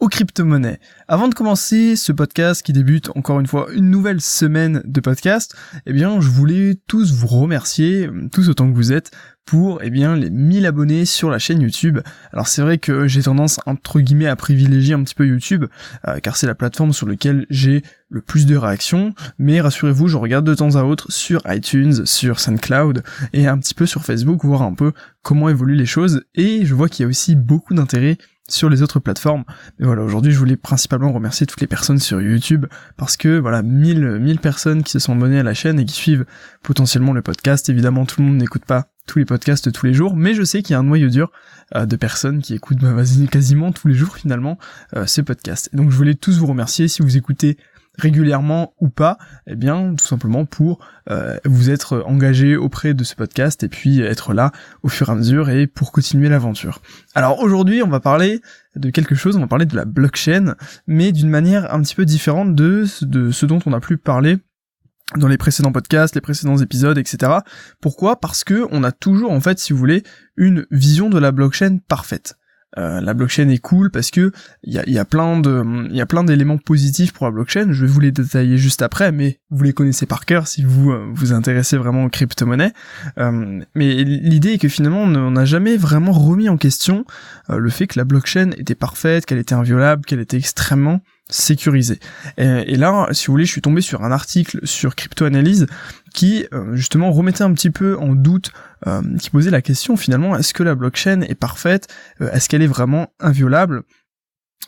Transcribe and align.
aux 0.00 0.08
crypto-monnaies. 0.08 0.80
Avant 1.08 1.28
de 1.28 1.34
commencer 1.34 1.94
ce 1.94 2.10
podcast 2.10 2.62
qui 2.62 2.72
débute 2.72 3.10
encore 3.14 3.38
une 3.38 3.46
fois 3.46 3.68
une 3.72 3.90
nouvelle 3.90 4.22
semaine 4.22 4.82
de 4.86 5.00
podcast, 5.00 5.54
eh 5.84 5.92
bien 5.92 6.20
je 6.20 6.28
voulais 6.28 6.78
tous 6.86 7.12
vous 7.12 7.26
remercier, 7.26 8.08
tous 8.32 8.48
autant 8.48 8.70
que 8.70 8.74
vous 8.74 8.92
êtes, 8.92 9.10
pour 9.44 9.80
eh 9.82 9.90
bien 9.90 10.16
les 10.16 10.30
1000 10.30 10.64
abonnés 10.64 11.04
sur 11.04 11.28
la 11.28 11.38
chaîne 11.38 11.60
YouTube. 11.60 11.98
Alors 12.32 12.48
c'est 12.48 12.62
vrai 12.62 12.78
que 12.78 13.08
j'ai 13.08 13.22
tendance 13.22 13.60
entre 13.66 14.00
guillemets 14.00 14.26
à 14.26 14.36
privilégier 14.36 14.94
un 14.94 15.02
petit 15.02 15.14
peu 15.14 15.26
YouTube 15.26 15.66
euh, 16.08 16.18
car 16.20 16.36
c'est 16.36 16.46
la 16.46 16.54
plateforme 16.54 16.94
sur 16.94 17.06
laquelle 17.06 17.46
j'ai 17.50 17.82
le 18.08 18.22
plus 18.22 18.46
de 18.46 18.56
réactions, 18.56 19.14
mais 19.38 19.60
rassurez-vous, 19.60 20.08
je 20.08 20.16
regarde 20.16 20.46
de 20.46 20.54
temps 20.54 20.76
à 20.76 20.82
autre 20.82 21.12
sur 21.12 21.42
iTunes, 21.46 22.06
sur 22.06 22.40
SoundCloud 22.40 23.02
et 23.34 23.46
un 23.46 23.58
petit 23.58 23.74
peu 23.74 23.86
sur 23.86 24.02
Facebook 24.02 24.44
voir 24.44 24.62
un 24.62 24.74
peu 24.74 24.92
comment 25.22 25.48
évoluent 25.50 25.76
les 25.76 25.86
choses 25.86 26.22
et 26.34 26.64
je 26.64 26.74
vois 26.74 26.88
qu'il 26.88 27.02
y 27.02 27.06
a 27.06 27.08
aussi 27.08 27.36
beaucoup 27.36 27.74
d'intérêt 27.74 28.16
sur 28.52 28.68
les 28.68 28.82
autres 28.82 29.00
plateformes. 29.00 29.44
Mais 29.78 29.86
voilà, 29.86 30.02
aujourd'hui, 30.02 30.32
je 30.32 30.38
voulais 30.38 30.56
principalement 30.56 31.12
remercier 31.12 31.46
toutes 31.46 31.60
les 31.60 31.66
personnes 31.66 31.98
sur 31.98 32.20
YouTube 32.20 32.66
parce 32.96 33.16
que 33.16 33.38
voilà, 33.38 33.62
1000 33.62 34.18
1000 34.20 34.38
personnes 34.38 34.82
qui 34.82 34.92
se 34.92 34.98
sont 34.98 35.12
abonnées 35.12 35.40
à 35.40 35.42
la 35.42 35.54
chaîne 35.54 35.80
et 35.80 35.84
qui 35.84 35.94
suivent 35.94 36.26
potentiellement 36.62 37.12
le 37.12 37.22
podcast. 37.22 37.68
Évidemment, 37.68 38.06
tout 38.06 38.20
le 38.20 38.26
monde 38.26 38.36
n'écoute 38.36 38.64
pas 38.64 38.88
tous 39.06 39.18
les 39.18 39.24
podcasts 39.24 39.72
tous 39.72 39.86
les 39.86 39.94
jours, 39.94 40.14
mais 40.14 40.34
je 40.34 40.44
sais 40.44 40.62
qu'il 40.62 40.74
y 40.74 40.76
a 40.76 40.78
un 40.78 40.84
noyau 40.84 41.08
dur 41.08 41.32
euh, 41.74 41.84
de 41.84 41.96
personnes 41.96 42.40
qui 42.40 42.54
écoutent 42.54 42.78
bah, 42.78 42.94
quasiment 43.30 43.72
tous 43.72 43.88
les 43.88 43.94
jours 43.94 44.16
finalement 44.16 44.56
euh, 44.94 45.04
ces 45.06 45.24
podcasts. 45.24 45.74
Donc 45.74 45.90
je 45.90 45.96
voulais 45.96 46.14
tous 46.14 46.38
vous 46.38 46.46
remercier 46.46 46.86
si 46.86 47.02
vous 47.02 47.16
écoutez 47.16 47.58
régulièrement 48.00 48.74
ou 48.80 48.88
pas, 48.88 49.18
eh 49.46 49.56
bien 49.56 49.94
tout 49.94 50.06
simplement 50.06 50.44
pour 50.44 50.84
euh, 51.10 51.36
vous 51.44 51.70
être 51.70 52.02
engagé 52.06 52.56
auprès 52.56 52.94
de 52.94 53.04
ce 53.04 53.14
podcast 53.14 53.62
et 53.62 53.68
puis 53.68 54.00
être 54.00 54.32
là 54.32 54.52
au 54.82 54.88
fur 54.88 55.08
et 55.08 55.12
à 55.12 55.14
mesure 55.14 55.50
et 55.50 55.66
pour 55.66 55.92
continuer 55.92 56.28
l'aventure. 56.28 56.80
Alors 57.14 57.40
aujourd'hui 57.40 57.82
on 57.82 57.88
va 57.88 58.00
parler 58.00 58.40
de 58.76 58.90
quelque 58.90 59.14
chose, 59.14 59.36
on 59.36 59.40
va 59.40 59.46
parler 59.46 59.66
de 59.66 59.76
la 59.76 59.84
blockchain, 59.84 60.54
mais 60.86 61.12
d'une 61.12 61.30
manière 61.30 61.72
un 61.72 61.80
petit 61.82 61.94
peu 61.94 62.04
différente 62.04 62.54
de, 62.54 62.86
de 63.02 63.30
ce 63.30 63.46
dont 63.46 63.60
on 63.66 63.72
a 63.72 63.80
pu 63.80 63.96
parler 63.96 64.38
dans 65.16 65.28
les 65.28 65.38
précédents 65.38 65.72
podcasts, 65.72 66.14
les 66.14 66.20
précédents 66.20 66.58
épisodes, 66.58 66.98
etc. 66.98 67.32
Pourquoi? 67.80 68.20
Parce 68.20 68.44
que 68.44 68.66
on 68.70 68.84
a 68.84 68.92
toujours, 68.92 69.32
en 69.32 69.40
fait, 69.40 69.58
si 69.58 69.72
vous 69.72 69.78
voulez, 69.78 70.02
une 70.36 70.66
vision 70.70 71.10
de 71.10 71.18
la 71.18 71.32
blockchain 71.32 71.78
parfaite. 71.88 72.36
Euh, 72.78 73.00
la 73.00 73.14
blockchain 73.14 73.48
est 73.48 73.58
cool 73.58 73.90
parce 73.90 74.10
que 74.10 74.30
il 74.62 74.72
y 74.74 74.98
a, 74.98 75.04
plein 75.04 75.40
de 75.40 75.88
y 75.92 76.00
a 76.00 76.06
plein 76.06 76.22
d'éléments 76.22 76.58
positifs 76.58 77.12
pour 77.12 77.26
la 77.26 77.32
blockchain. 77.32 77.72
Je 77.72 77.84
vais 77.84 77.90
vous 77.90 78.00
les 78.00 78.12
détailler 78.12 78.58
juste 78.58 78.82
après, 78.82 79.10
mais 79.10 79.40
vous 79.50 79.64
les 79.64 79.72
connaissez 79.72 80.06
par 80.06 80.24
cœur 80.24 80.46
si 80.46 80.62
vous 80.62 80.92
euh, 80.92 81.08
vous 81.12 81.32
intéressez 81.32 81.76
vraiment 81.76 82.04
aux 82.04 82.08
crypto-monnaies. 82.08 82.72
Euh, 83.18 83.60
mais 83.74 84.04
l'idée 84.04 84.52
est 84.52 84.58
que 84.58 84.68
finalement 84.68 85.02
on 85.02 85.30
n'a 85.30 85.44
jamais 85.44 85.76
vraiment 85.76 86.12
remis 86.12 86.48
en 86.48 86.56
question 86.56 87.04
le 87.48 87.70
fait 87.70 87.88
que 87.88 87.98
la 87.98 88.04
blockchain 88.04 88.50
était 88.56 88.74
parfaite, 88.74 89.26
qu'elle 89.26 89.38
était 89.38 89.54
inviolable, 89.54 90.04
qu'elle 90.04 90.20
était 90.20 90.36
extrêmement 90.36 91.00
sécurisée. 91.30 92.00
Et, 92.36 92.76
là, 92.76 93.08
si 93.12 93.26
vous 93.26 93.32
voulez, 93.32 93.44
je 93.44 93.52
suis 93.52 93.62
tombé 93.62 93.80
sur 93.80 94.02
un 94.02 94.12
article 94.12 94.60
sur 94.64 94.94
crypto-analyse 94.94 95.66
qui 96.14 96.46
euh, 96.52 96.74
justement 96.74 97.10
remettait 97.12 97.42
un 97.42 97.52
petit 97.52 97.70
peu 97.70 97.96
en 97.98 98.14
doute, 98.14 98.52
euh, 98.86 99.02
qui 99.18 99.30
posait 99.30 99.50
la 99.50 99.62
question 99.62 99.96
finalement, 99.96 100.36
est-ce 100.36 100.54
que 100.54 100.62
la 100.62 100.74
blockchain 100.74 101.22
est 101.22 101.34
parfaite? 101.34 101.88
Euh, 102.20 102.30
Est-ce 102.32 102.48
qu'elle 102.48 102.62
est 102.62 102.66
vraiment 102.66 103.12
inviolable? 103.20 103.82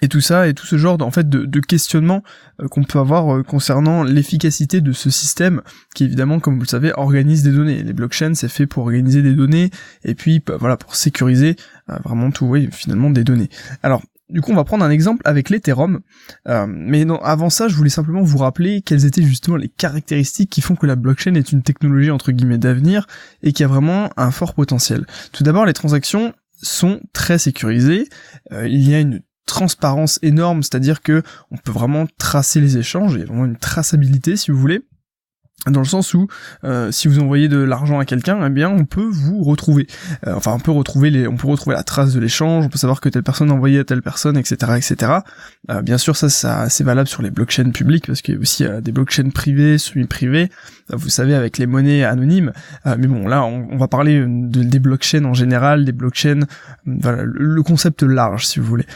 Et 0.00 0.08
tout 0.08 0.20
ça 0.20 0.48
et 0.48 0.54
tout 0.54 0.66
ce 0.66 0.78
genre 0.78 1.00
en 1.00 1.12
fait 1.12 1.28
de, 1.28 1.44
de 1.44 1.60
questionnement 1.60 2.24
qu'on 2.70 2.82
peut 2.82 2.98
avoir 2.98 3.44
concernant 3.44 4.02
l'efficacité 4.02 4.80
de 4.80 4.92
ce 4.92 5.10
système 5.10 5.62
qui 5.94 6.04
évidemment 6.04 6.40
comme 6.40 6.54
vous 6.54 6.62
le 6.62 6.66
savez 6.66 6.92
organise 6.96 7.44
des 7.44 7.52
données. 7.52 7.84
Les 7.84 7.92
blockchains 7.92 8.34
c'est 8.34 8.48
fait 8.48 8.66
pour 8.66 8.84
organiser 8.84 9.22
des 9.22 9.34
données 9.34 9.70
et 10.02 10.16
puis 10.16 10.42
bah, 10.44 10.56
voilà 10.58 10.76
pour 10.76 10.96
sécuriser 10.96 11.54
vraiment 12.02 12.32
tout 12.32 12.46
oui 12.46 12.68
finalement 12.72 13.10
des 13.10 13.22
données. 13.22 13.50
Alors 13.84 14.02
du 14.28 14.40
coup, 14.40 14.52
on 14.52 14.56
va 14.56 14.64
prendre 14.64 14.84
un 14.84 14.90
exemple 14.90 15.22
avec 15.24 15.50
l'Ethereum. 15.50 16.00
Euh, 16.48 16.66
mais 16.68 17.04
non, 17.04 17.18
avant 17.22 17.50
ça, 17.50 17.68
je 17.68 17.74
voulais 17.74 17.90
simplement 17.90 18.22
vous 18.22 18.38
rappeler 18.38 18.80
quelles 18.80 19.04
étaient 19.04 19.22
justement 19.22 19.56
les 19.56 19.68
caractéristiques 19.68 20.50
qui 20.50 20.60
font 20.60 20.74
que 20.74 20.86
la 20.86 20.96
blockchain 20.96 21.34
est 21.34 21.52
une 21.52 21.62
technologie 21.62 22.10
entre 22.10 22.32
guillemets 22.32 22.58
d'avenir 22.58 23.06
et 23.42 23.52
qui 23.52 23.62
a 23.62 23.68
vraiment 23.68 24.10
un 24.16 24.30
fort 24.30 24.54
potentiel. 24.54 25.06
Tout 25.32 25.44
d'abord, 25.44 25.66
les 25.66 25.74
transactions 25.74 26.32
sont 26.62 27.00
très 27.12 27.38
sécurisées. 27.38 28.08
Euh, 28.52 28.66
il 28.66 28.88
y 28.88 28.94
a 28.94 29.00
une 29.00 29.20
transparence 29.46 30.18
énorme, 30.22 30.62
c'est-à-dire 30.62 31.02
que 31.02 31.22
on 31.50 31.56
peut 31.56 31.72
vraiment 31.72 32.06
tracer 32.16 32.60
les 32.60 32.78
échanges, 32.78 33.14
il 33.14 33.20
y 33.20 33.22
a 33.22 33.26
vraiment 33.26 33.44
une 33.44 33.56
traçabilité 33.56 34.36
si 34.36 34.50
vous 34.50 34.58
voulez 34.58 34.82
dans 35.70 35.80
le 35.80 35.86
sens 35.86 36.14
où 36.14 36.26
euh, 36.64 36.90
si 36.90 37.06
vous 37.08 37.20
envoyez 37.20 37.48
de 37.48 37.58
l'argent 37.58 37.98
à 37.98 38.04
quelqu'un, 38.04 38.44
eh 38.44 38.50
bien 38.50 38.68
on 38.68 38.84
peut 38.84 39.08
vous 39.08 39.42
retrouver. 39.42 39.86
Euh, 40.26 40.34
enfin 40.34 40.52
on 40.54 40.58
peut 40.58 40.72
retrouver 40.72 41.10
les, 41.10 41.28
on 41.28 41.36
peut 41.36 41.46
retrouver 41.46 41.76
la 41.76 41.84
trace 41.84 42.12
de 42.12 42.20
l'échange, 42.20 42.66
on 42.66 42.68
peut 42.68 42.78
savoir 42.78 43.00
que 43.00 43.08
telle 43.08 43.22
personne 43.22 43.50
a 43.50 43.54
envoyé 43.54 43.78
à 43.78 43.84
telle 43.84 44.02
personne, 44.02 44.36
etc., 44.36 44.72
etc. 44.76 45.12
Euh, 45.70 45.82
bien 45.82 45.98
sûr 45.98 46.16
ça, 46.16 46.28
ça 46.28 46.68
c'est 46.68 46.84
valable 46.84 47.08
sur 47.08 47.22
les 47.22 47.30
blockchains 47.30 47.70
publiques 47.70 48.06
parce 48.06 48.22
qu'il 48.22 48.34
y 48.34 48.36
a 48.36 48.40
aussi 48.40 48.64
des 48.82 48.92
blockchains 48.92 49.30
privées, 49.30 49.78
semi-privées. 49.78 50.50
Vous 50.92 51.08
savez 51.08 51.34
avec 51.34 51.58
les 51.58 51.66
monnaies 51.66 52.04
anonymes. 52.04 52.52
mais 52.84 53.06
bon 53.06 53.26
là 53.26 53.44
on, 53.44 53.76
va 53.76 53.88
parler 53.88 54.20
de, 54.20 54.62
des 54.62 54.78
blockchains 54.78 55.24
en 55.24 55.34
général, 55.34 55.84
des 55.84 55.92
blockchains, 55.92 56.40
voilà 56.86 57.22
le 57.24 57.62
concept 57.62 58.02
large 58.02 58.46
si 58.46 58.60
vous 58.60 58.66
voulez. 58.66 58.86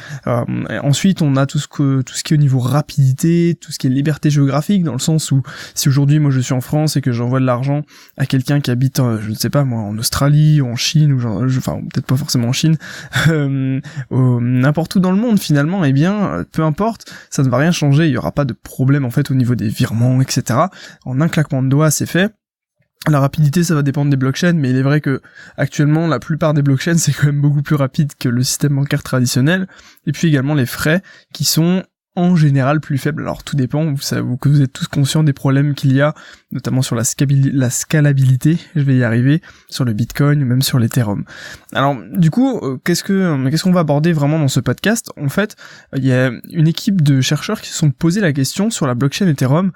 ensuite 0.83 1.23
on 1.23 1.37
a 1.37 1.47
tout 1.47 1.59
ce 1.59 1.69
que 1.69 2.03
tout 2.03 2.15
ce 2.15 2.25
qui 2.25 2.35
est 2.35 2.37
au 2.37 2.41
niveau 2.41 2.59
rapidité, 2.59 3.57
tout 3.61 3.73
ce 3.73 3.79
qui 3.79 3.87
est 3.87 3.91
liberté 3.91 4.31
géographique 4.31 4.85
dans 4.85 4.93
le 4.93 4.99
sens 4.99 5.31
où 5.31 5.43
si 5.75 5.89
aujourd'hui 5.89 6.19
moi 6.19 6.31
je 6.31 6.41
suis 6.41 6.55
en 6.55 6.61
France 6.61 6.97
et 6.97 7.01
que 7.01 7.13
j'envoie 7.13 7.41
de 7.41 7.47
l'argent 7.47 7.83
à 8.17 8.27
quelqu'un 8.27 8.61
qui 8.61 8.71
habite, 8.71 9.01
euh, 9.01 9.19
je 9.21 9.31
ne 9.31 9.35
sais 9.35 9.51
pas 9.51 9.65
moi, 9.65 9.81
en 9.81 9.97
Australie 9.99 10.61
en 10.61 10.77
Chine 10.77 11.13
ou 11.13 11.21
enfin 11.59 11.81
peut-être 11.93 12.07
pas 12.07 12.17
forcément 12.17 12.49
en 12.49 12.53
Chine, 12.53 12.77
euh, 13.29 13.81
n'importe 14.11 14.95
où 14.97 15.01
dans 15.01 15.13
le 15.13 15.19
monde 15.19 15.39
finalement, 15.39 15.85
eh 15.85 15.93
bien 15.93 16.45
peu 16.53 16.63
importe, 16.63 17.13
ça 17.31 17.43
ne 17.43 17.49
va 17.49 17.59
rien 17.59 17.73
changer, 17.73 18.07
il 18.07 18.13
y 18.13 18.17
aura 18.17 18.33
pas 18.33 18.45
de 18.45 18.53
problème 18.53 19.05
en 19.05 19.11
fait 19.11 19.31
au 19.31 19.35
niveau 19.35 19.55
des 19.55 19.69
virements, 19.69 20.21
etc. 20.21 20.61
En 21.05 21.21
un 21.21 21.29
claquement 21.29 21.63
de 21.63 21.69
doigts, 21.69 21.86
c'est 21.91 22.07
fait. 22.07 22.33
La 23.09 23.21
rapidité, 23.21 23.63
ça 23.63 23.75
va 23.75 23.83
dépendre 23.83 24.11
des 24.11 24.17
blockchains, 24.17 24.55
mais 24.55 24.71
il 24.71 24.77
est 24.77 24.83
vrai 24.83 25.01
que 25.01 25.21
actuellement, 25.57 26.09
la 26.09 26.19
plupart 26.19 26.55
des 26.55 26.63
blockchains, 26.63 26.97
c'est 26.99 27.13
quand 27.13 27.27
même 27.27 27.41
beaucoup 27.41 27.63
plus 27.63 27.77
rapide 27.77 28.13
que 28.19 28.29
le 28.29 28.43
système 28.43 28.75
bancaire 28.75 29.03
traditionnel. 29.03 29.69
Et 30.07 30.13
puis 30.13 30.29
également 30.29 30.55
les 30.55 30.67
frais, 30.67 31.03
qui 31.33 31.45
sont 31.45 31.85
en 32.17 32.35
général 32.35 32.81
plus 32.81 32.99
faible. 32.99 33.23
Alors 33.23 33.45
tout 33.45 33.57
dépend, 33.57 33.85
vous 33.93 34.01
savez 34.01 34.23
que 34.41 34.49
vous 34.49 34.63
êtes 34.63 34.73
tous 34.73 34.89
conscients 34.89 35.23
des 35.23 35.35
problèmes 35.35 35.75
qu'il 35.75 35.93
y 35.93 36.01
a, 36.01 36.15
notamment 36.51 36.81
sur 36.81 36.97
la, 36.97 37.03
la 37.53 37.71
scalabilité, 37.71 38.59
je 38.75 38.81
vais 38.81 38.97
y 38.97 39.05
arriver, 39.05 39.43
sur 39.69 39.85
le 39.85 39.93
Bitcoin 39.93 40.43
même 40.45 40.63
sur 40.63 40.79
l'Ethereum. 40.79 41.25
Alors 41.73 41.97
du 42.13 42.31
coup, 42.31 42.59
euh, 42.63 42.79
qu'est-ce 42.83 43.05
que 43.05 43.49
qu'est-ce 43.51 43.63
qu'on 43.63 43.73
va 43.73 43.81
aborder 43.81 44.15
vraiment 44.15 44.39
dans 44.39 44.49
ce 44.49 44.61
podcast? 44.61 45.11
En 45.19 45.29
fait, 45.29 45.57
il 45.95 46.07
y 46.07 46.13
a 46.13 46.33
une 46.51 46.67
équipe 46.67 47.03
de 47.03 47.21
chercheurs 47.21 47.61
qui 47.61 47.69
se 47.69 47.77
sont 47.77 47.91
posé 47.91 48.23
la 48.23 48.33
question 48.33 48.71
sur 48.71 48.87
la 48.87 48.95
blockchain 48.95 49.29
Ethereum, 49.29 49.73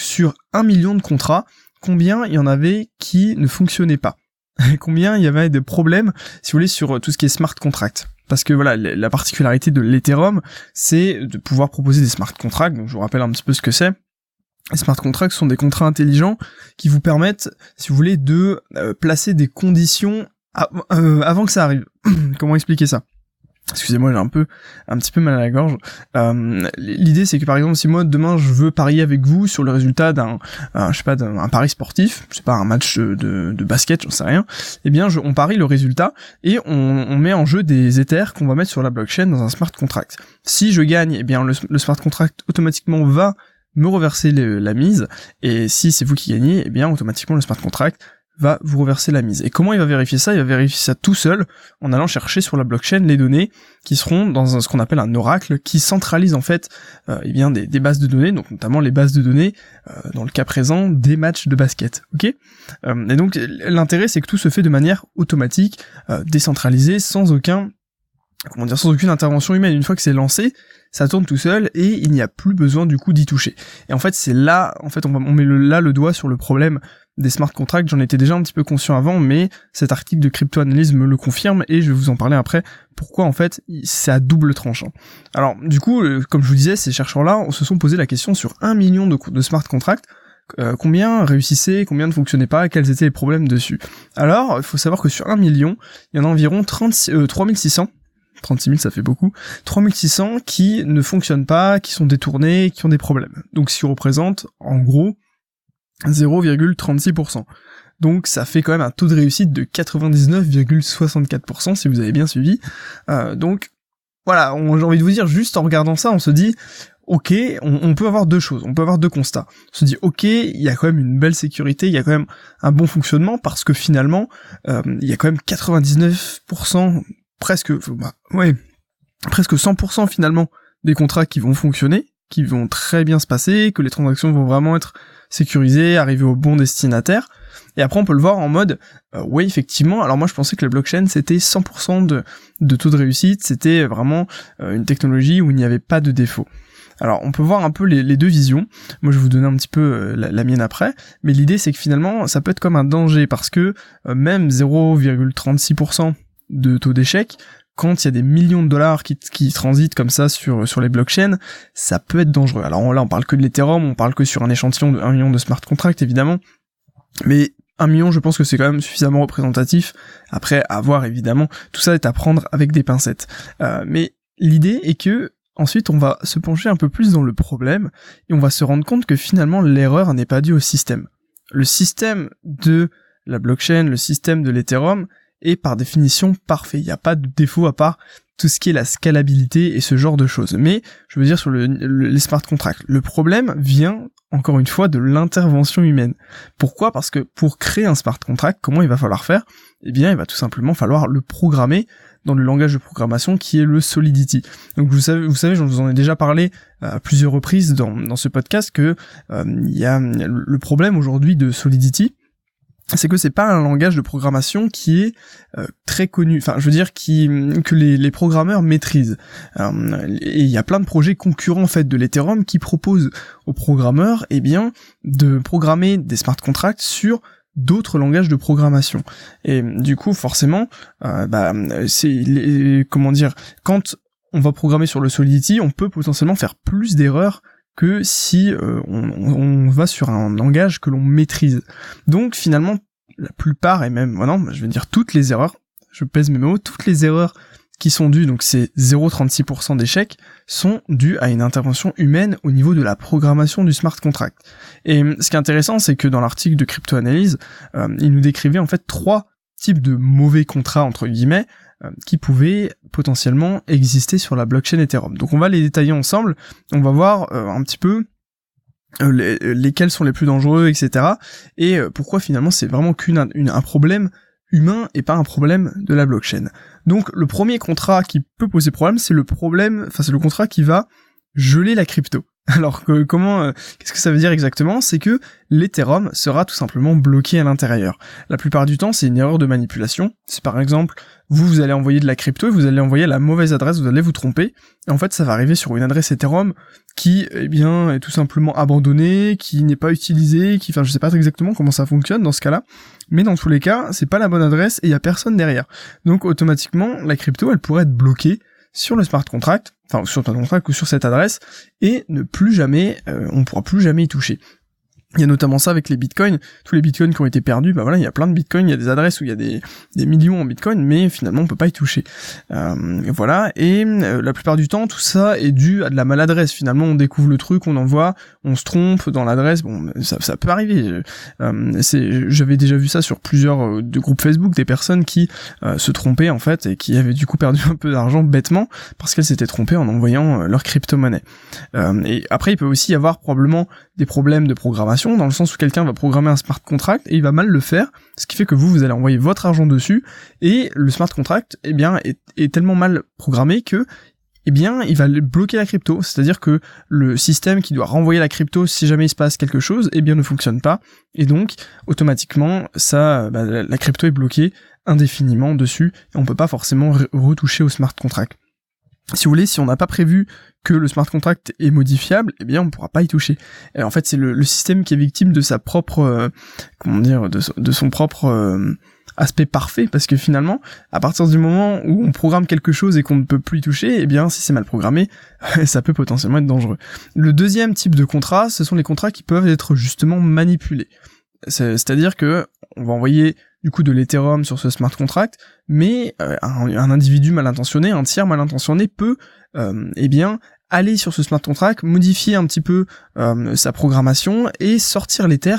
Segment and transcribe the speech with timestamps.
[0.00, 1.44] sur un million de contrats,
[1.80, 4.16] combien il y en avait qui ne fonctionnaient pas?
[4.80, 7.54] Combien il y avait de problèmes, si vous voulez, sur tout ce qui est smart
[7.56, 8.08] contract?
[8.28, 10.40] Parce que voilà, la particularité de l'Ethereum,
[10.72, 12.76] c'est de pouvoir proposer des smart contracts.
[12.76, 13.92] Donc je vous rappelle un petit peu ce que c'est.
[14.70, 16.38] Les smart contracts sont des contrats intelligents
[16.78, 20.26] qui vous permettent, si vous voulez, de euh, placer des conditions
[20.92, 21.84] euh, avant que ça arrive.
[22.38, 23.02] Comment expliquer ça?
[23.70, 24.46] Excusez-moi, j'ai un peu,
[24.88, 25.76] un petit peu mal à la gorge.
[26.16, 29.64] Euh, L'idée, c'est que par exemple, si moi demain je veux parier avec vous sur
[29.64, 30.38] le résultat d'un,
[30.74, 33.14] je sais pas, d'un pari sportif, je sais pas, un match de,
[33.56, 34.44] de basket, j'en sais rien,
[34.84, 36.12] eh bien, je, on parie le résultat
[36.42, 39.42] et on, on met en jeu des ethers qu'on va mettre sur la blockchain dans
[39.42, 40.18] un smart contract.
[40.42, 43.34] Si je gagne, eh bien, le, le smart contract automatiquement va
[43.76, 45.08] me reverser la mise
[45.42, 48.00] et si c'est vous qui gagnez, eh bien, automatiquement le smart contract
[48.38, 49.42] va vous reverser la mise.
[49.42, 50.32] Et comment il va vérifier ça?
[50.32, 51.46] Il va vérifier ça tout seul
[51.80, 53.50] en allant chercher sur la blockchain les données
[53.84, 56.68] qui seront dans ce qu'on appelle un oracle qui centralise en fait
[57.08, 59.54] euh, eh bien des, bases de données, donc notamment les bases de données
[59.88, 62.02] euh, dans le cas présent des matchs de basket.
[62.14, 62.26] Ok?
[62.86, 65.78] Euh, Et donc l'intérêt c'est que tout se fait de manière automatique,
[66.26, 67.70] décentralisée, sans aucun
[68.50, 69.74] comment dire sans aucune intervention humaine.
[69.74, 70.52] Une fois que c'est lancé,
[70.90, 73.54] ça tourne tout seul et il n'y a plus besoin du coup d'y toucher.
[73.88, 76.80] Et en fait, c'est là, en fait, on, met là le doigt sur le problème
[77.16, 80.28] des smart contracts, j'en étais déjà un petit peu conscient avant, mais cet article de
[80.28, 82.62] crypto-analyse me le confirme et je vais vous en parler après
[82.96, 84.92] pourquoi en fait c'est à double tranchant.
[85.34, 88.34] Alors du coup, euh, comme je vous disais, ces chercheurs-là se sont posé la question
[88.34, 90.06] sur un million de, smart contracts,
[90.58, 93.78] euh, combien réussissaient, combien ne fonctionnaient pas, quels étaient les problèmes dessus.
[94.16, 95.76] Alors, il faut savoir que sur un million,
[96.12, 97.88] il y en a environ 30, euh, 3600
[98.42, 99.32] 36 000 ça fait beaucoup,
[99.64, 103.42] 3600 qui ne fonctionnent pas, qui sont détournés, qui ont des problèmes.
[103.52, 105.16] Donc ce qui représente en gros
[106.04, 107.44] 0,36%.
[108.00, 112.26] Donc ça fait quand même un taux de réussite de 99,64% si vous avez bien
[112.26, 112.60] suivi.
[113.08, 113.70] Euh, donc
[114.26, 116.54] voilà, j'ai envie de vous dire, juste en regardant ça, on se dit,
[117.06, 119.46] ok, on, peut avoir deux choses, on peut avoir deux constats.
[119.74, 122.02] On se dit, ok, il y a quand même une belle sécurité, il y a
[122.02, 122.26] quand même
[122.62, 124.28] un bon fonctionnement, parce que finalement,
[124.68, 127.02] euh, il y a quand même 99%,
[127.38, 128.54] presque, bah, ouais,
[129.30, 130.50] presque 100% finalement
[130.84, 134.46] des contrats qui vont fonctionner, qui vont très bien se passer, que les transactions vont
[134.46, 134.94] vraiment être
[135.34, 137.28] sécurisées, arriver au bon destinataire.
[137.76, 138.78] Et après, on peut le voir en mode,
[139.16, 140.02] euh, oui, effectivement.
[140.02, 142.22] Alors moi, je pensais que le blockchain c'était 100% de,
[142.60, 144.26] de taux de réussite, c'était vraiment
[144.60, 146.46] euh, une technologie où il n'y avait pas de défaut.
[147.00, 148.68] Alors, on peut voir un peu les, deux visions.
[149.02, 150.94] Moi, je vais vous donner un petit peu euh, la, mienne après.
[151.24, 153.74] Mais l'idée, c'est que finalement, ça peut être comme un danger parce que
[154.06, 156.14] même 0,36%
[156.50, 157.36] de taux d'échec,
[157.76, 161.38] quand il y a des millions de dollars qui, transitent comme ça sur, les blockchains,
[161.74, 162.62] ça peut être dangereux.
[162.62, 165.12] Alors là, on parle que de l'Ethereum, on parle que sur un échantillon de 1
[165.12, 166.38] million de smart contracts, évidemment.
[167.24, 169.92] Mais un million, je pense que c'est quand même suffisamment représentatif.
[170.30, 173.26] Après, à voir, évidemment, tout ça est à prendre avec des pincettes.
[173.60, 177.32] Euh, mais l'idée est que ensuite, on va se pencher un peu plus dans le
[177.32, 177.90] problème
[178.28, 181.08] et on va se rendre compte que finalement, l'erreur n'est pas due au système.
[181.52, 182.90] Le système de
[183.26, 185.06] la blockchain, le système de l'Ethereum,
[185.44, 186.80] est par définition parfait.
[186.80, 187.98] Il n'y a pas de défaut à part
[188.36, 190.54] tout ce qui est la scalabilité et ce genre de choses.
[190.54, 194.88] Mais je veux dire sur le, les smart contracts, le problème vient encore une fois
[194.88, 196.14] de l'intervention humaine.
[196.58, 196.90] Pourquoi?
[196.90, 199.44] Parce que pour créer un smart contract, comment il va falloir faire?
[199.82, 201.86] Eh bien, il va tout simplement falloir le programmer
[202.24, 204.42] dans le langage de programmation qui est le Solidity.
[204.76, 206.50] Donc vous savez, vous savez, je vous en ai déjà parlé
[206.80, 208.96] à plusieurs reprises dans, dans ce podcast que
[209.30, 212.16] euh, il y a le problème aujourd'hui de Solidity,
[212.88, 215.14] c'est que c'est pas un langage de programmation qui est
[215.56, 217.28] euh, très connu, enfin je veux dire qui
[217.64, 219.16] que les, programmeurs maîtrisent.
[219.58, 223.10] Euh, et il y a plein de projets concurrents en fait de l'Ethereum qui proposent
[223.46, 224.72] aux programmeurs eh bien
[225.02, 227.22] de programmer des smart contracts sur
[227.56, 229.02] d'autres langages de programmation.
[229.44, 230.68] Et du coup forcément
[231.04, 231.52] euh, bah,
[231.86, 233.96] c'est comment dire quand
[234.34, 237.40] on va programmer sur le Solidity, on peut potentiellement faire plus d'erreurs
[237.76, 241.62] que si euh, on, va sur un langage que l'on maîtrise.
[242.06, 242.78] Donc finalement,
[243.18, 245.56] la plupart, et même, voilà, je vais dire toutes les erreurs,
[245.92, 247.34] je pèse mes mots, toutes les erreurs
[247.80, 250.16] qui sont dues, donc c'est 0,36% d'échecs,
[250.46, 254.38] sont dues à une intervention humaine au niveau de la programmation du smart contract.
[254.84, 257.38] Et ce qui est intéressant, c'est que dans l'article de crypto-analyse,
[257.74, 259.26] euh, il nous décrivait en fait trois
[259.56, 261.46] types de mauvais contrats, entre guillemets,
[262.06, 265.16] qui pouvaient potentiellement exister sur la blockchain Ethereum.
[265.16, 266.36] Donc on va les détailler ensemble,
[266.72, 268.04] on va voir euh, un petit peu
[269.02, 271.06] euh, lesquels sont les plus dangereux, etc.
[271.56, 274.10] Et pourquoi finalement c'est vraiment qu'un un problème
[274.52, 276.48] humain et pas un problème de la blockchain.
[276.86, 280.46] Donc le premier contrat qui peut poser problème, c'est le problème, enfin c'est le contrat
[280.46, 280.86] qui va
[281.34, 282.24] geler la crypto.
[282.46, 284.82] Alors comment euh, qu'est-ce que ça veut dire exactement?
[284.82, 287.98] C'est que l'Ethereum sera tout simplement bloqué à l'intérieur.
[288.28, 290.12] La plupart du temps, c'est une erreur de manipulation.
[290.26, 290.94] C'est par exemple,
[291.30, 293.86] vous vous allez envoyer de la crypto et vous allez envoyer la mauvaise adresse, vous
[293.86, 294.52] allez vous tromper.
[294.86, 296.52] Et en fait, ça va arriver sur une adresse Ethereum
[296.96, 300.98] qui eh bien est tout simplement abandonnée, qui n'est pas utilisée, qui enfin je sais
[300.98, 302.62] pas exactement comment ça fonctionne dans ce cas-là.
[303.08, 305.38] Mais dans tous les cas, c'est pas la bonne adresse et il y a personne
[305.38, 305.64] derrière.
[306.04, 308.38] Donc automatiquement, la crypto, elle pourrait être bloquée
[308.74, 311.40] sur le smart contract, enfin sur ton contract ou sur cette adresse,
[311.80, 314.38] et ne plus jamais, euh, on pourra plus jamais y toucher.
[315.16, 317.72] Il y a notamment ça avec les bitcoins, tous les bitcoins qui ont été perdus,
[317.72, 319.28] bah voilà, il y a plein de bitcoins, il y a des adresses où il
[319.28, 319.60] y a des,
[319.94, 322.04] des millions en bitcoin, mais finalement on peut pas y toucher.
[322.50, 326.04] Euh, voilà, et euh, la plupart du temps, tout ça est dû à de la
[326.04, 326.52] maladresse.
[326.52, 330.36] Finalement, on découvre le truc, on envoie, on se trompe dans l'adresse, bon, ça, ça
[330.36, 331.02] peut arriver.
[331.40, 335.28] Euh, c'est, j'avais déjà vu ça sur plusieurs euh, de groupes Facebook, des personnes qui
[335.76, 338.68] se trompaient en fait et qui avaient du coup perdu un peu d'argent bêtement
[338.98, 341.22] parce qu'elles s'étaient trompées en envoyant leur crypto-monnaie.
[342.04, 345.54] et après, il peut aussi y avoir probablement des problèmes de programmation dans le sens
[345.54, 348.36] où quelqu'un va programmer un smart contract et il va mal le faire, ce qui
[348.36, 350.04] fait que vous, vous allez envoyer votre argent dessus,
[350.40, 353.86] et le smart contract, eh bien, est, tellement mal programmé que
[354.46, 356.02] eh bien, il va bloquer la crypto.
[356.02, 359.60] C'est-à-dire que le système qui doit renvoyer la crypto si jamais il se passe quelque
[359.60, 360.80] chose, eh bien, ne fonctionne pas.
[361.14, 361.54] Et donc,
[361.86, 364.52] automatiquement, ça, bah, la crypto est bloquée
[364.84, 365.92] indéfiniment dessus.
[366.14, 368.36] Et on peut pas forcément retoucher au smart contract.
[369.12, 370.26] Si vous voulez, si on n'a pas prévu
[370.64, 373.36] que le smart contract est modifiable, eh bien on ne pourra pas y toucher.
[373.74, 376.28] Et en fait, c'est le, système qui est victime de sa propre, euh,
[376.78, 378.72] comment dire, de, son propre euh,
[379.18, 383.02] aspect parfait, parce que finalement, à partir du moment où on programme quelque chose et
[383.02, 385.10] qu'on ne peut plus y toucher, eh bien si c'est mal programmé,
[385.66, 386.78] ça peut potentiellement être dangereux.
[387.14, 390.88] Le deuxième type de contrat, ce sont les contrats qui peuvent être justement manipulés.
[391.48, 392.46] C'est-à-dire que
[392.76, 397.32] on va envoyer du coup de l'Ethereum sur ce smart contract, mais euh, un, individu
[397.32, 399.16] mal intentionné, un tiers mal intentionné peut
[399.56, 400.38] euh, eh bien
[400.70, 402.86] aller sur ce smart contract, modifier un petit peu
[403.16, 405.56] euh, sa programmation et sortir l'Ether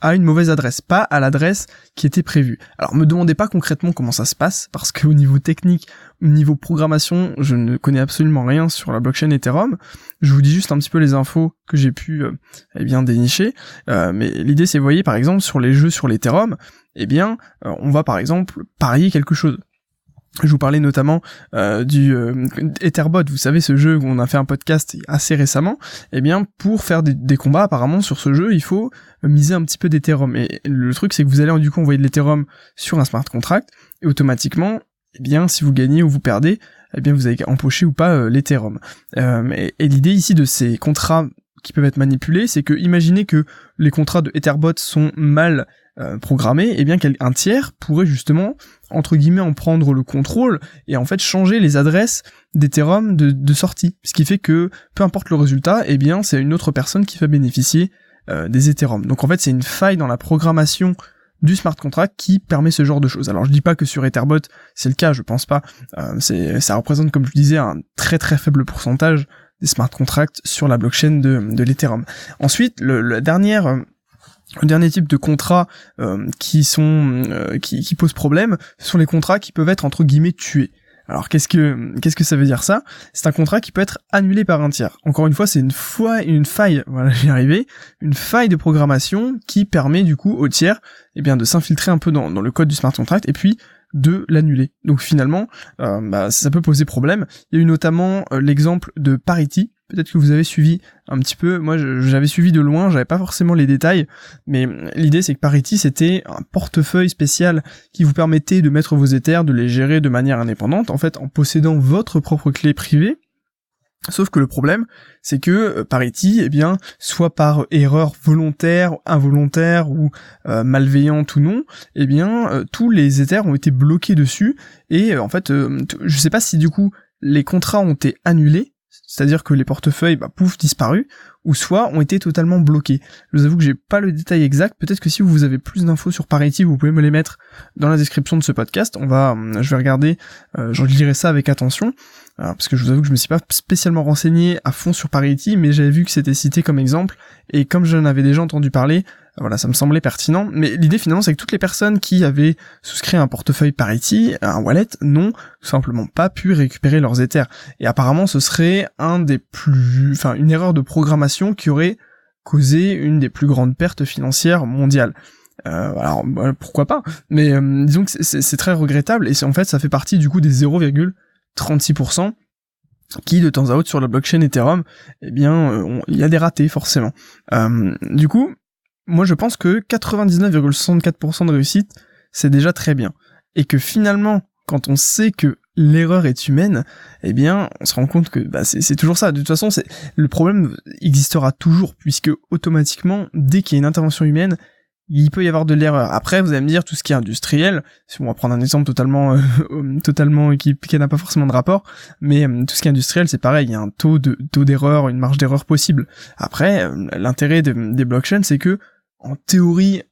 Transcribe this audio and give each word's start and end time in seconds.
à 0.00 0.14
une 0.14 0.22
mauvaise 0.22 0.50
adresse, 0.50 0.80
pas 0.80 1.02
à 1.02 1.20
l'adresse 1.20 1.66
qui 1.94 2.06
était 2.06 2.22
prévue. 2.22 2.58
Alors 2.78 2.94
me 2.94 3.06
demandez 3.06 3.34
pas 3.34 3.48
concrètement 3.48 3.92
comment 3.92 4.12
ça 4.12 4.24
se 4.24 4.34
passe, 4.34 4.68
parce 4.72 4.92
qu'au 4.92 5.12
niveau 5.12 5.38
technique, 5.38 5.88
au 6.22 6.26
niveau 6.26 6.56
programmation, 6.56 7.34
je 7.38 7.56
ne 7.56 7.76
connais 7.76 8.00
absolument 8.00 8.44
rien 8.44 8.68
sur 8.68 8.92
la 8.92 9.00
blockchain 9.00 9.30
Ethereum. 9.30 9.76
Je 10.20 10.32
vous 10.32 10.42
dis 10.42 10.52
juste 10.52 10.72
un 10.72 10.78
petit 10.78 10.90
peu 10.90 10.98
les 10.98 11.14
infos 11.14 11.54
que 11.66 11.76
j'ai 11.76 11.92
pu 11.92 12.24
euh, 12.24 12.32
eh 12.78 12.84
bien 12.84 13.02
dénicher. 13.02 13.54
Euh, 13.88 14.12
mais 14.12 14.30
l'idée 14.30 14.66
c'est, 14.66 14.78
vous 14.78 14.84
voyez, 14.84 15.02
par 15.02 15.14
exemple, 15.14 15.40
sur 15.40 15.60
les 15.60 15.72
jeux 15.72 15.90
sur 15.90 16.08
l'Ethereum, 16.08 16.56
eh 16.96 17.06
bien, 17.06 17.36
euh, 17.64 17.74
on 17.80 17.90
va 17.90 18.04
par 18.04 18.18
exemple 18.18 18.62
parier 18.78 19.10
quelque 19.10 19.34
chose. 19.34 19.58
Je 20.42 20.48
vous 20.48 20.58
parlais 20.58 20.80
notamment 20.80 21.22
euh, 21.54 21.84
du 21.84 22.14
euh, 22.14 22.46
Etherbot, 22.80 23.22
vous 23.28 23.36
savez 23.36 23.60
ce 23.60 23.76
jeu 23.76 23.96
où 23.96 24.02
on 24.04 24.18
a 24.18 24.26
fait 24.26 24.36
un 24.36 24.44
podcast 24.44 24.96
assez 25.06 25.36
récemment. 25.36 25.78
Eh 26.12 26.20
bien, 26.20 26.44
pour 26.58 26.82
faire 26.82 27.04
des, 27.04 27.36
combats, 27.36 27.62
apparemment 27.62 28.00
sur 28.00 28.18
ce 28.18 28.32
jeu, 28.34 28.52
il 28.52 28.62
faut 28.62 28.90
miser 29.22 29.54
un 29.54 29.62
petit 29.64 29.78
peu 29.78 29.88
d'Ethereum. 29.88 30.34
Et 30.34 30.60
le 30.64 30.92
truc, 30.92 31.12
c'est 31.12 31.22
que 31.22 31.28
vous 31.28 31.40
allez 31.40 31.56
du 31.60 31.70
coup 31.70 31.80
envoyer 31.80 31.98
de 31.98 32.02
l'Ethereum 32.02 32.46
sur 32.74 32.98
un 32.98 33.04
smart 33.04 33.24
contract 33.24 33.68
et 34.02 34.06
automatiquement, 34.06 34.80
eh 35.14 35.22
bien, 35.22 35.46
si 35.46 35.62
vous 35.62 35.72
gagnez 35.72 36.02
ou 36.02 36.08
vous 36.08 36.20
perdez, 36.20 36.58
eh 36.96 37.00
bien, 37.00 37.12
vous 37.12 37.28
avez 37.28 37.36
empoché 37.46 37.86
ou 37.86 37.92
pas 37.92 38.10
euh, 38.10 38.28
l'Ethereum. 38.28 38.80
et, 39.16 39.74
et 39.78 39.88
l'idée 39.88 40.12
ici 40.12 40.34
de 40.34 40.44
ces 40.44 40.78
contrats 40.78 41.28
qui 41.62 41.72
peuvent 41.72 41.84
être 41.84 41.96
manipulés, 41.96 42.48
c'est 42.48 42.62
que 42.62 42.74
imaginez 42.74 43.24
que 43.24 43.44
les 43.78 43.90
contrats 43.90 44.20
de 44.20 44.32
Etherbot 44.34 44.74
sont 44.76 45.12
mal 45.16 45.66
euh, 46.00 46.18
programmé, 46.18 46.64
et 46.64 46.80
eh 46.80 46.84
bien 46.84 46.98
qu'un 46.98 47.32
tiers 47.32 47.70
pourrait 47.72 48.04
justement 48.04 48.56
entre 48.90 49.14
guillemets 49.14 49.40
en 49.40 49.52
prendre 49.52 49.94
le 49.94 50.02
contrôle 50.02 50.58
et 50.88 50.96
en 50.96 51.04
fait 51.04 51.20
changer 51.20 51.60
les 51.60 51.76
adresses 51.76 52.24
d'Ethereum 52.52 53.14
de, 53.16 53.54
sortie. 53.54 53.96
Ce 54.02 54.12
qui 54.12 54.24
fait 54.24 54.38
que 54.38 54.70
peu 54.96 55.04
importe 55.04 55.30
le 55.30 55.36
résultat, 55.36 55.84
eh 55.86 55.96
bien 55.96 56.24
c'est 56.24 56.40
une 56.40 56.52
autre 56.52 56.72
personne 56.72 57.06
qui 57.06 57.18
va 57.18 57.28
bénéficier 57.28 57.92
euh, 58.28 58.48
des 58.48 58.70
Ethereum. 58.70 59.06
Donc 59.06 59.22
en 59.22 59.28
fait 59.28 59.40
c'est 59.40 59.52
une 59.52 59.62
faille 59.62 59.96
dans 59.96 60.08
la 60.08 60.16
programmation 60.16 60.96
du 61.42 61.54
smart 61.54 61.76
contract 61.76 62.14
qui 62.16 62.40
permet 62.40 62.72
ce 62.72 62.84
genre 62.84 63.00
de 63.00 63.06
choses. 63.06 63.28
Alors 63.28 63.44
je 63.44 63.52
dis 63.52 63.60
pas 63.60 63.76
que 63.76 63.84
sur 63.84 64.04
Etherbot 64.04 64.40
c'est 64.74 64.88
le 64.88 64.96
cas, 64.96 65.12
je 65.12 65.22
pense 65.22 65.46
pas. 65.46 65.62
Euh, 65.96 66.16
c'est 66.18 66.60
ça 66.60 66.74
représente 66.74 67.12
comme 67.12 67.24
je 67.24 67.32
disais 67.32 67.58
un 67.58 67.76
très 67.94 68.18
très 68.18 68.36
faible 68.36 68.64
pourcentage 68.64 69.28
des 69.60 69.68
smart 69.68 69.90
contracts 69.90 70.40
sur 70.44 70.66
la 70.66 70.76
blockchain 70.76 71.20
de, 71.20 71.40
de 71.52 71.62
l'Ethereum. 71.62 72.04
Ensuite, 72.40 72.80
le, 72.80 73.00
la 73.00 73.20
dernière 73.20 73.84
le 74.60 74.66
dernier 74.66 74.90
type 74.90 75.08
de 75.08 75.16
contrats 75.16 75.66
euh, 76.00 76.26
qui 76.38 76.64
sont 76.64 77.22
euh, 77.28 77.58
posent 77.98 78.12
problème, 78.12 78.56
ce 78.78 78.90
sont 78.90 78.98
les 78.98 79.06
contrats 79.06 79.38
qui 79.38 79.52
peuvent 79.52 79.68
être 79.68 79.84
entre 79.84 80.04
guillemets 80.04 80.32
tués. 80.32 80.70
Alors 81.06 81.28
qu'est-ce 81.28 81.48
que 81.48 82.24
ça 82.24 82.36
veut 82.36 82.46
dire 82.46 82.62
ça? 82.62 82.82
C'est 83.12 83.26
un 83.26 83.32
contrat 83.32 83.60
qui 83.60 83.72
peut 83.72 83.82
être 83.82 83.98
annulé 84.10 84.44
par 84.44 84.62
un 84.62 84.70
tiers. 84.70 84.96
Encore 85.04 85.26
une 85.26 85.34
fois, 85.34 85.46
c'est 85.46 85.60
une 85.60 85.70
fois 85.70 86.22
une 86.22 86.46
faille, 86.46 86.82
voilà, 86.86 87.10
j'y 87.10 87.28
arrivé, 87.28 87.66
une 88.00 88.14
faille 88.14 88.48
de 88.48 88.56
programmation 88.56 89.38
qui 89.46 89.66
permet 89.66 90.02
du 90.02 90.16
coup 90.16 90.32
au 90.32 90.48
tiers 90.48 90.80
eh 91.14 91.22
de 91.22 91.44
s'infiltrer 91.44 91.90
un 91.90 91.98
peu 91.98 92.10
dans 92.10 92.28
le 92.28 92.50
code 92.50 92.68
du 92.68 92.74
smart 92.74 92.92
contract 92.92 93.28
et 93.28 93.32
puis 93.32 93.58
de 93.94 94.26
l'annuler. 94.28 94.72
Donc 94.84 95.00
finalement, 95.00 95.48
euh, 95.80 96.00
bah, 96.02 96.30
ça 96.30 96.50
peut 96.50 96.60
poser 96.60 96.84
problème. 96.84 97.26
Il 97.50 97.56
y 97.56 97.58
a 97.60 97.62
eu 97.62 97.64
notamment 97.64 98.24
l'exemple 98.32 98.92
de 98.96 99.16
Parity, 99.16 99.72
peut-être 99.88 100.10
que 100.10 100.18
vous 100.18 100.30
avez 100.30 100.44
suivi 100.44 100.80
un 101.08 101.18
petit 101.18 101.36
peu. 101.36 101.58
Moi, 101.58 101.78
j'avais 101.78 102.26
suivi 102.26 102.52
de 102.52 102.60
loin, 102.60 102.90
j'avais 102.90 103.04
pas 103.04 103.18
forcément 103.18 103.54
les 103.54 103.66
détails, 103.66 104.06
mais 104.46 104.66
l'idée 104.96 105.22
c'est 105.22 105.34
que 105.34 105.40
Parity 105.40 105.78
c'était 105.78 106.22
un 106.26 106.42
portefeuille 106.52 107.08
spécial 107.08 107.62
qui 107.92 108.04
vous 108.04 108.12
permettait 108.12 108.62
de 108.62 108.70
mettre 108.70 108.96
vos 108.96 109.06
Ethers, 109.06 109.44
de 109.44 109.52
les 109.52 109.68
gérer 109.68 110.00
de 110.00 110.08
manière 110.08 110.38
indépendante, 110.38 110.90
en 110.90 110.98
fait, 110.98 111.16
en 111.16 111.28
possédant 111.28 111.78
votre 111.78 112.20
propre 112.20 112.50
clé 112.50 112.74
privée. 112.74 113.18
Sauf 114.10 114.28
que 114.28 114.38
le 114.38 114.46
problème, 114.46 114.86
c'est 115.22 115.38
que 115.38 115.50
euh, 115.50 115.84
Parity, 115.84 116.40
eh 116.42 116.48
bien, 116.48 116.76
soit 116.98 117.34
par 117.34 117.66
erreur 117.70 118.12
volontaire, 118.22 118.96
involontaire 119.06 119.90
ou 119.90 120.10
euh, 120.46 120.62
malveillante 120.62 121.36
ou 121.36 121.40
non, 121.40 121.64
eh 121.94 122.06
bien, 122.06 122.50
euh, 122.50 122.64
tous 122.70 122.90
les 122.90 123.22
Ethers 123.22 123.46
ont 123.46 123.54
été 123.54 123.70
bloqués 123.70 124.14
dessus. 124.14 124.56
Et 124.90 125.16
en 125.16 125.28
fait, 125.28 125.50
je 125.50 126.18
sais 126.18 126.30
pas 126.30 126.40
si 126.40 126.58
du 126.58 126.68
coup 126.68 126.92
les 127.22 127.42
contrats 127.42 127.80
ont 127.80 127.94
été 127.94 128.16
annulés, 128.24 128.73
c'est-à-dire 129.06 129.44
que 129.44 129.54
les 129.54 129.64
portefeuilles, 129.64 130.16
bah, 130.16 130.28
pouf, 130.34 130.58
disparus, 130.58 131.06
ou 131.44 131.54
soit 131.54 131.88
ont 131.92 132.00
été 132.00 132.18
totalement 132.18 132.58
bloqués. 132.58 133.00
Je 133.32 133.38
vous 133.38 133.46
avoue 133.46 133.56
que 133.56 133.62
j'ai 133.62 133.74
pas 133.74 134.00
le 134.00 134.12
détail 134.12 134.42
exact, 134.42 134.76
peut-être 134.78 135.00
que 135.00 135.10
si 135.10 135.22
vous 135.22 135.44
avez 135.44 135.58
plus 135.58 135.84
d'infos 135.84 136.10
sur 136.10 136.26
Parity, 136.26 136.64
vous 136.64 136.76
pouvez 136.76 136.92
me 136.92 137.02
les 137.02 137.10
mettre 137.10 137.38
dans 137.76 137.88
la 137.88 137.96
description 137.96 138.36
de 138.36 138.42
ce 138.42 138.52
podcast, 138.52 138.96
on 138.96 139.06
va, 139.06 139.36
je 139.60 139.70
vais 139.70 139.76
regarder, 139.76 140.18
euh, 140.58 140.72
je 140.72 140.84
lirai 140.84 141.14
ça 141.14 141.28
avec 141.28 141.48
attention, 141.48 141.88
euh, 142.40 142.44
parce 142.44 142.68
que 142.68 142.76
je 142.76 142.84
vous 142.84 142.90
avoue 142.90 143.02
que 143.02 143.06
je 143.06 143.12
me 143.12 143.16
suis 143.16 143.28
pas 143.28 143.40
spécialement 143.50 144.02
renseigné 144.02 144.58
à 144.64 144.72
fond 144.72 144.92
sur 144.92 145.08
Parity, 145.08 145.56
mais 145.56 145.72
j'avais 145.72 145.90
vu 145.90 146.04
que 146.04 146.10
c'était 146.10 146.34
cité 146.34 146.62
comme 146.62 146.78
exemple, 146.78 147.16
et 147.52 147.64
comme 147.64 147.84
j'en 147.84 148.04
avais 148.04 148.22
déjà 148.22 148.42
entendu 148.42 148.70
parler, 148.70 149.04
voilà, 149.38 149.58
ça 149.58 149.68
me 149.68 149.72
semblait 149.72 150.00
pertinent. 150.00 150.48
Mais 150.52 150.76
l'idée 150.76 150.98
finalement, 150.98 151.22
c'est 151.22 151.32
que 151.32 151.38
toutes 151.38 151.52
les 151.52 151.58
personnes 151.58 151.98
qui 151.98 152.24
avaient 152.24 152.56
souscrit 152.82 153.16
un 153.16 153.26
portefeuille 153.26 153.72
Parity, 153.72 154.34
un 154.42 154.60
wallet, 154.60 154.88
n'ont 155.00 155.32
tout 155.32 155.68
simplement 155.68 156.06
pas 156.06 156.30
pu 156.30 156.52
récupérer 156.52 157.00
leurs 157.00 157.20
Ethers. 157.20 157.48
Et 157.80 157.86
apparemment, 157.86 158.26
ce 158.26 158.40
serait 158.40 158.88
un 158.98 159.18
des 159.18 159.38
plus, 159.38 160.12
enfin, 160.12 160.34
une 160.34 160.50
erreur 160.50 160.74
de 160.74 160.80
programmation 160.80 161.54
qui 161.54 161.70
aurait 161.70 161.98
causé 162.44 162.92
une 162.92 163.18
des 163.18 163.30
plus 163.30 163.46
grandes 163.46 163.76
pertes 163.76 164.04
financières 164.04 164.66
mondiales. 164.66 165.14
Euh, 165.66 165.96
alors 165.96 166.24
pourquoi 166.58 166.86
pas? 166.86 167.02
Mais 167.30 167.52
euh, 167.52 167.84
disons 167.84 168.04
que 168.04 168.10
c'est 168.22 168.56
très 168.56 168.72
regrettable 168.72 169.28
et 169.28 169.44
en 169.44 169.52
fait 169.52 169.64
ça 169.64 169.78
fait 169.78 169.88
partie 169.88 170.18
du 170.18 170.28
coup 170.28 170.40
des 170.40 170.50
0,36% 170.50 172.32
qui 173.24 173.40
de 173.40 173.50
temps 173.50 173.70
à 173.70 173.74
autre 173.76 173.88
sur 173.88 174.00
la 174.00 174.08
blockchain 174.08 174.40
Ethereum, 174.40 174.82
eh 175.22 175.30
bien 175.30 175.72
euh, 175.72 176.00
il 176.08 176.16
y 176.16 176.24
a 176.24 176.28
des 176.28 176.38
ratés 176.38 176.68
forcément. 176.68 177.12
Euh, 177.52 177.94
du 178.02 178.28
coup, 178.28 178.54
moi 179.06 179.24
je 179.24 179.34
pense 179.34 179.56
que 179.56 179.80
99,64% 179.80 181.46
de 181.46 181.52
réussite, 181.52 181.90
c'est 182.32 182.50
déjà 182.50 182.72
très 182.72 182.94
bien. 182.94 183.12
Et 183.54 183.64
que 183.64 183.78
finalement, 183.78 184.42
quand 184.66 184.88
on 184.88 184.96
sait 184.96 185.30
que 185.30 185.58
l'erreur 185.76 186.26
est 186.26 186.48
humaine, 186.48 186.84
eh 187.22 187.32
bien, 187.32 187.68
on 187.80 187.84
se 187.84 187.94
rend 187.94 188.06
compte 188.06 188.30
que 188.30 188.40
bah, 188.40 188.64
c'est 188.64 188.96
toujours 188.96 189.18
ça. 189.18 189.32
De 189.32 189.38
toute 189.38 189.48
façon, 189.48 189.68
le 190.16 190.28
problème 190.28 190.76
existera 191.00 191.52
toujours, 191.52 191.94
puisque 191.96 192.30
automatiquement, 192.50 193.26
dès 193.34 193.62
qu'il 193.62 193.76
y 193.76 193.78
a 193.78 193.80
une 193.80 193.86
intervention 193.86 194.24
humaine, 194.24 194.56
il 195.08 195.30
peut 195.30 195.44
y 195.44 195.48
avoir 195.48 195.66
de 195.66 195.74
l'erreur. 195.74 196.12
Après, 196.12 196.40
vous 196.40 196.52
allez 196.52 196.62
me 196.62 196.68
dire 196.68 196.82
tout 196.82 196.94
ce 196.94 197.02
qui 197.02 197.12
est 197.12 197.16
industriel. 197.16 197.82
Si 198.06 198.22
on 198.22 198.26
va 198.26 198.34
prendre 198.34 198.54
un 198.54 198.60
exemple 198.60 198.84
totalement, 198.84 199.34
euh, 199.34 199.98
totalement 200.02 200.56
qui, 200.56 200.76
qui 200.76 200.98
n'a 200.98 201.08
pas 201.08 201.18
forcément 201.18 201.46
de 201.46 201.52
rapport, 201.52 201.84
mais 202.20 202.46
euh, 202.48 202.64
tout 202.64 202.74
ce 202.74 202.80
qui 202.80 202.88
est 202.88 202.90
industriel, 202.90 203.28
c'est 203.28 203.38
pareil. 203.38 203.66
Il 203.66 203.72
y 203.72 203.74
a 203.74 203.80
un 203.80 203.90
taux 203.90 204.18
de 204.18 204.38
taux 204.50 204.64
d'erreur, 204.64 205.08
une 205.08 205.18
marge 205.18 205.36
d'erreur 205.36 205.66
possible. 205.66 206.06
Après, 206.38 206.84
euh, 206.84 207.06
l'intérêt 207.18 207.60
des 207.60 208.04
blockchains, 208.04 208.42
c'est 208.42 208.58
que 208.58 208.78
en 209.24 209.36
théorie, 209.36 210.02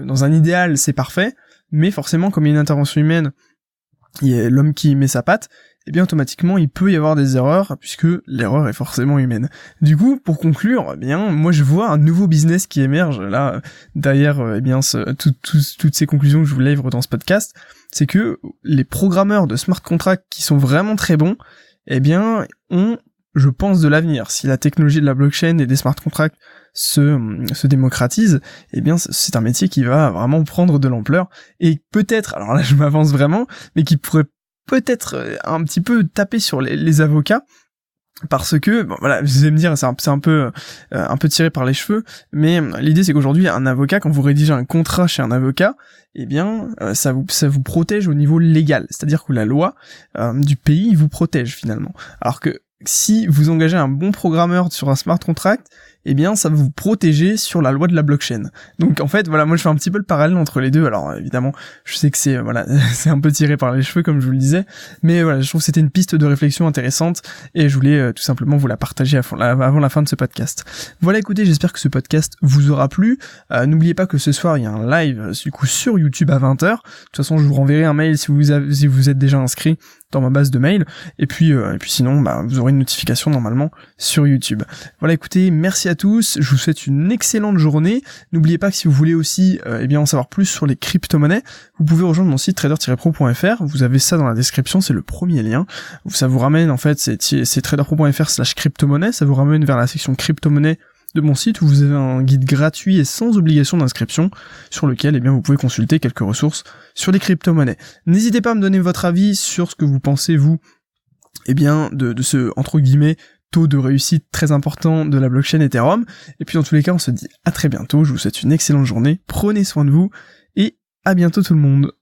dans 0.00 0.24
un 0.24 0.32
idéal, 0.32 0.78
c'est 0.78 0.92
parfait, 0.92 1.34
mais 1.70 1.90
forcément, 1.90 2.30
comme 2.30 2.46
il 2.46 2.50
y 2.50 2.52
a 2.52 2.54
une 2.54 2.60
intervention 2.60 3.00
humaine, 3.00 3.32
il 4.22 4.28
y 4.28 4.40
a 4.40 4.48
l'homme 4.48 4.72
qui 4.72 4.94
met 4.94 5.08
sa 5.08 5.22
patte, 5.22 5.48
et 5.86 5.90
eh 5.90 5.92
bien 5.92 6.02
automatiquement 6.02 6.58
il 6.58 6.68
peut 6.68 6.90
y 6.90 6.96
avoir 6.96 7.14
des 7.14 7.36
erreurs 7.36 7.76
puisque 7.78 8.08
l'erreur 8.26 8.68
est 8.68 8.72
forcément 8.72 9.20
humaine. 9.20 9.48
Du 9.82 9.96
coup, 9.96 10.18
pour 10.18 10.38
conclure, 10.38 10.94
eh 10.94 10.96
bien 10.96 11.30
moi 11.30 11.52
je 11.52 11.62
vois 11.62 11.90
un 11.90 11.96
nouveau 11.96 12.26
business 12.26 12.66
qui 12.66 12.80
émerge 12.80 13.20
là 13.20 13.60
derrière 13.94 14.56
eh 14.56 14.60
bien 14.60 14.80
toutes 14.80 15.94
ces 15.94 16.06
conclusions 16.06 16.42
que 16.42 16.48
je 16.48 16.54
vous 16.54 16.60
livre 16.60 16.90
dans 16.90 17.02
ce 17.02 17.08
podcast, 17.08 17.54
c'est 17.92 18.06
que 18.06 18.40
les 18.64 18.82
programmeurs 18.82 19.46
de 19.46 19.54
smart 19.54 19.80
contracts 19.80 20.26
qui 20.28 20.42
sont 20.42 20.56
vraiment 20.56 20.96
très 20.96 21.16
bons, 21.16 21.36
eh 21.86 22.00
bien 22.00 22.48
ont 22.68 22.98
je 23.36 23.50
pense, 23.50 23.80
de 23.80 23.88
l'avenir. 23.88 24.30
Si 24.30 24.46
la 24.46 24.56
technologie 24.56 25.00
de 25.00 25.06
la 25.06 25.14
blockchain 25.14 25.58
et 25.58 25.66
des 25.66 25.76
smart 25.76 25.94
contracts 25.94 26.36
se, 26.76 27.18
se 27.52 27.66
démocratise, 27.66 28.40
eh 28.72 28.80
bien, 28.82 28.98
c'est 28.98 29.34
un 29.34 29.40
métier 29.40 29.68
qui 29.68 29.82
va 29.82 30.10
vraiment 30.10 30.44
prendre 30.44 30.78
de 30.78 30.88
l'ampleur 30.88 31.28
et 31.58 31.80
peut-être, 31.90 32.34
alors 32.36 32.54
là, 32.54 32.62
je 32.62 32.74
m'avance 32.74 33.10
vraiment, 33.10 33.46
mais 33.74 33.82
qui 33.82 33.96
pourrait 33.96 34.26
peut-être 34.66 35.14
euh, 35.14 35.36
un 35.44 35.64
petit 35.64 35.80
peu 35.80 36.04
taper 36.04 36.38
sur 36.38 36.60
les, 36.60 37.00
avocats 37.00 37.42
parce 38.30 38.58
que 38.58 38.86
voilà 39.00 39.20
vous 39.20 39.42
allez 39.42 39.50
me 39.50 39.58
dire 39.58 39.76
c'est 39.76 39.84
un, 39.84 40.20
euh, 40.26 40.50
peu 41.20 41.28
tiré 41.28 41.50
par 41.50 41.66
les 41.66 41.74
cheveux 41.74 42.02
mais 42.32 42.60
euh, 42.60 42.80
l'idée 42.80 43.04
c'est 43.04 43.12
qu'aujourd'hui 43.12 43.46
un 43.46 43.66
avocat 43.66 44.00
quand 44.00 44.08
vous 44.08 44.22
rédigez 44.22 44.54
un 44.54 44.64
contrat 44.64 45.06
chez 45.06 45.22
un 45.22 45.30
avocat 45.30 45.76
eh 46.14 46.24
bien 46.24 46.70
ça 46.94 47.12
vous 47.12 47.26
ça 47.28 47.46
vous 47.46 47.60
protège 47.60 48.08
au 48.08 48.14
niveau 48.14 48.38
légal. 48.38 48.86
C'est-à-dire 48.88 49.24
que 49.24 49.34
la 49.34 49.44
loi 49.44 49.74
du 50.34 50.56
pays 50.56 50.94
vous 50.94 51.08
protège 51.08 51.54
finalement. 51.54 51.92
Alors 52.22 52.40
que 52.40 52.58
si 52.86 53.26
vous 53.26 53.50
engagez 53.50 53.76
un 53.76 53.88
bon 53.88 54.12
programmeur 54.12 54.72
sur 54.72 54.88
un 54.88 54.96
smart 54.96 55.18
contract 55.18 55.68
eh 56.06 56.14
bien 56.14 56.36
ça 56.36 56.48
va 56.48 56.54
vous 56.54 56.70
protéger 56.70 57.36
sur 57.36 57.60
la 57.60 57.72
loi 57.72 57.88
de 57.88 57.94
la 57.94 58.02
blockchain. 58.02 58.44
Donc 58.78 59.00
en 59.00 59.08
fait, 59.08 59.28
voilà, 59.28 59.44
moi 59.44 59.56
je 59.56 59.62
fais 59.62 59.68
un 59.68 59.74
petit 59.74 59.90
peu 59.90 59.98
le 59.98 60.04
parallèle 60.04 60.36
entre 60.36 60.60
les 60.60 60.70
deux. 60.70 60.86
Alors 60.86 61.14
évidemment, 61.14 61.52
je 61.84 61.96
sais 61.96 62.10
que 62.10 62.16
c'est 62.16 62.38
voilà, 62.38 62.66
c'est 62.92 63.10
un 63.10 63.20
peu 63.20 63.30
tiré 63.30 63.56
par 63.56 63.72
les 63.72 63.82
cheveux 63.82 64.02
comme 64.02 64.20
je 64.20 64.26
vous 64.26 64.32
le 64.32 64.38
disais, 64.38 64.64
mais 65.02 65.22
voilà, 65.22 65.40
je 65.40 65.48
trouve 65.48 65.60
que 65.60 65.64
c'était 65.66 65.80
une 65.80 65.90
piste 65.90 66.14
de 66.14 66.26
réflexion 66.26 66.66
intéressante 66.66 67.22
et 67.54 67.68
je 67.68 67.74
voulais 67.74 67.98
euh, 67.98 68.12
tout 68.12 68.22
simplement 68.22 68.56
vous 68.56 68.66
la 68.66 68.76
partager 68.76 69.18
avant 69.18 69.78
la 69.78 69.88
fin 69.88 70.02
de 70.02 70.08
ce 70.08 70.16
podcast. 70.16 70.64
Voilà, 71.00 71.18
écoutez, 71.18 71.44
j'espère 71.44 71.72
que 71.72 71.80
ce 71.80 71.88
podcast 71.88 72.34
vous 72.42 72.70
aura 72.70 72.88
plu. 72.88 73.18
Euh, 73.52 73.66
n'oubliez 73.66 73.94
pas 73.94 74.06
que 74.06 74.18
ce 74.18 74.32
soir 74.32 74.58
il 74.58 74.64
y 74.64 74.66
a 74.66 74.70
un 74.70 74.88
live 74.88 75.32
du 75.42 75.50
coup 75.50 75.66
sur 75.66 75.98
YouTube 75.98 76.30
à 76.30 76.38
20h. 76.38 76.60
De 76.60 76.76
toute 76.76 77.16
façon, 77.16 77.38
je 77.38 77.44
vous 77.44 77.54
renverrai 77.54 77.84
un 77.84 77.94
mail 77.94 78.16
si 78.16 78.30
vous 78.30 79.10
êtes 79.10 79.18
déjà 79.18 79.38
inscrit 79.38 79.78
dans 80.12 80.20
ma 80.20 80.30
base 80.30 80.50
de 80.50 80.58
mail. 80.58 80.86
Et 81.18 81.26
puis, 81.26 81.52
euh, 81.52 81.74
et 81.74 81.78
puis 81.78 81.90
sinon, 81.90 82.20
bah, 82.20 82.42
vous 82.46 82.58
aurez 82.58 82.70
une 82.70 82.78
notification 82.78 83.30
normalement 83.30 83.70
sur 83.98 84.26
YouTube. 84.26 84.62
Voilà, 85.00 85.14
écoutez, 85.14 85.50
merci 85.50 85.88
à 85.88 85.94
tous. 85.94 86.38
Je 86.40 86.50
vous 86.50 86.56
souhaite 86.56 86.86
une 86.86 87.10
excellente 87.10 87.58
journée. 87.58 88.02
N'oubliez 88.32 88.58
pas 88.58 88.70
que 88.70 88.76
si 88.76 88.88
vous 88.88 88.94
voulez 88.94 89.14
aussi, 89.14 89.60
euh, 89.66 89.80
eh 89.82 89.86
bien, 89.86 90.00
en 90.00 90.06
savoir 90.06 90.28
plus 90.28 90.46
sur 90.46 90.66
les 90.66 90.76
crypto-monnaies, 90.76 91.42
vous 91.78 91.84
pouvez 91.84 92.04
rejoindre 92.04 92.30
mon 92.30 92.38
site 92.38 92.56
trader-pro.fr. 92.56 93.64
Vous 93.64 93.82
avez 93.82 93.98
ça 93.98 94.16
dans 94.16 94.26
la 94.26 94.34
description, 94.34 94.80
c'est 94.80 94.94
le 94.94 95.02
premier 95.02 95.42
lien. 95.42 95.66
Ça 96.08 96.26
vous 96.28 96.38
ramène 96.38 96.70
en 96.70 96.76
fait, 96.76 96.98
c'est 96.98 97.62
traderpro.fr 97.62 98.30
slash 98.30 98.54
crypto-monnaie. 98.54 99.12
Ça 99.12 99.24
vous 99.24 99.34
ramène 99.34 99.64
vers 99.64 99.76
la 99.76 99.86
section 99.86 100.14
crypto-monnaie 100.14 100.78
de 101.16 101.20
mon 101.20 101.34
site 101.34 101.60
où 101.60 101.66
vous 101.66 101.82
avez 101.82 101.94
un 101.94 102.22
guide 102.22 102.44
gratuit 102.44 102.98
et 102.98 103.04
sans 103.04 103.36
obligation 103.36 103.76
d'inscription 103.78 104.30
sur 104.70 104.86
lequel 104.86 105.16
eh 105.16 105.20
bien, 105.20 105.32
vous 105.32 105.42
pouvez 105.42 105.58
consulter 105.58 105.98
quelques 105.98 106.20
ressources 106.20 106.62
sur 106.94 107.10
les 107.10 107.18
crypto-monnaies. 107.18 107.78
N'hésitez 108.06 108.40
pas 108.40 108.52
à 108.52 108.54
me 108.54 108.60
donner 108.60 108.78
votre 108.78 109.04
avis 109.04 109.34
sur 109.34 109.70
ce 109.70 109.74
que 109.74 109.84
vous 109.84 109.98
pensez, 109.98 110.36
vous, 110.36 110.58
eh 111.46 111.54
bien, 111.54 111.90
de, 111.92 112.12
de 112.12 112.22
ce, 112.22 112.52
entre 112.56 112.78
guillemets, 112.78 113.16
taux 113.50 113.66
de 113.66 113.76
réussite 113.76 114.26
très 114.30 114.52
important 114.52 115.04
de 115.04 115.18
la 115.18 115.28
blockchain 115.28 115.60
Ethereum. 115.60 116.04
Et 116.40 116.44
puis 116.44 116.56
dans 116.56 116.62
tous 116.62 116.74
les 116.74 116.82
cas, 116.82 116.92
on 116.92 116.98
se 116.98 117.10
dit 117.10 117.28
à 117.44 117.52
très 117.52 117.68
bientôt. 117.68 118.04
Je 118.04 118.12
vous 118.12 118.18
souhaite 118.18 118.42
une 118.42 118.52
excellente 118.52 118.86
journée. 118.86 119.20
Prenez 119.26 119.64
soin 119.64 119.84
de 119.84 119.90
vous 119.90 120.10
et 120.56 120.78
à 121.04 121.14
bientôt 121.14 121.42
tout 121.42 121.54
le 121.54 121.60
monde. 121.60 121.92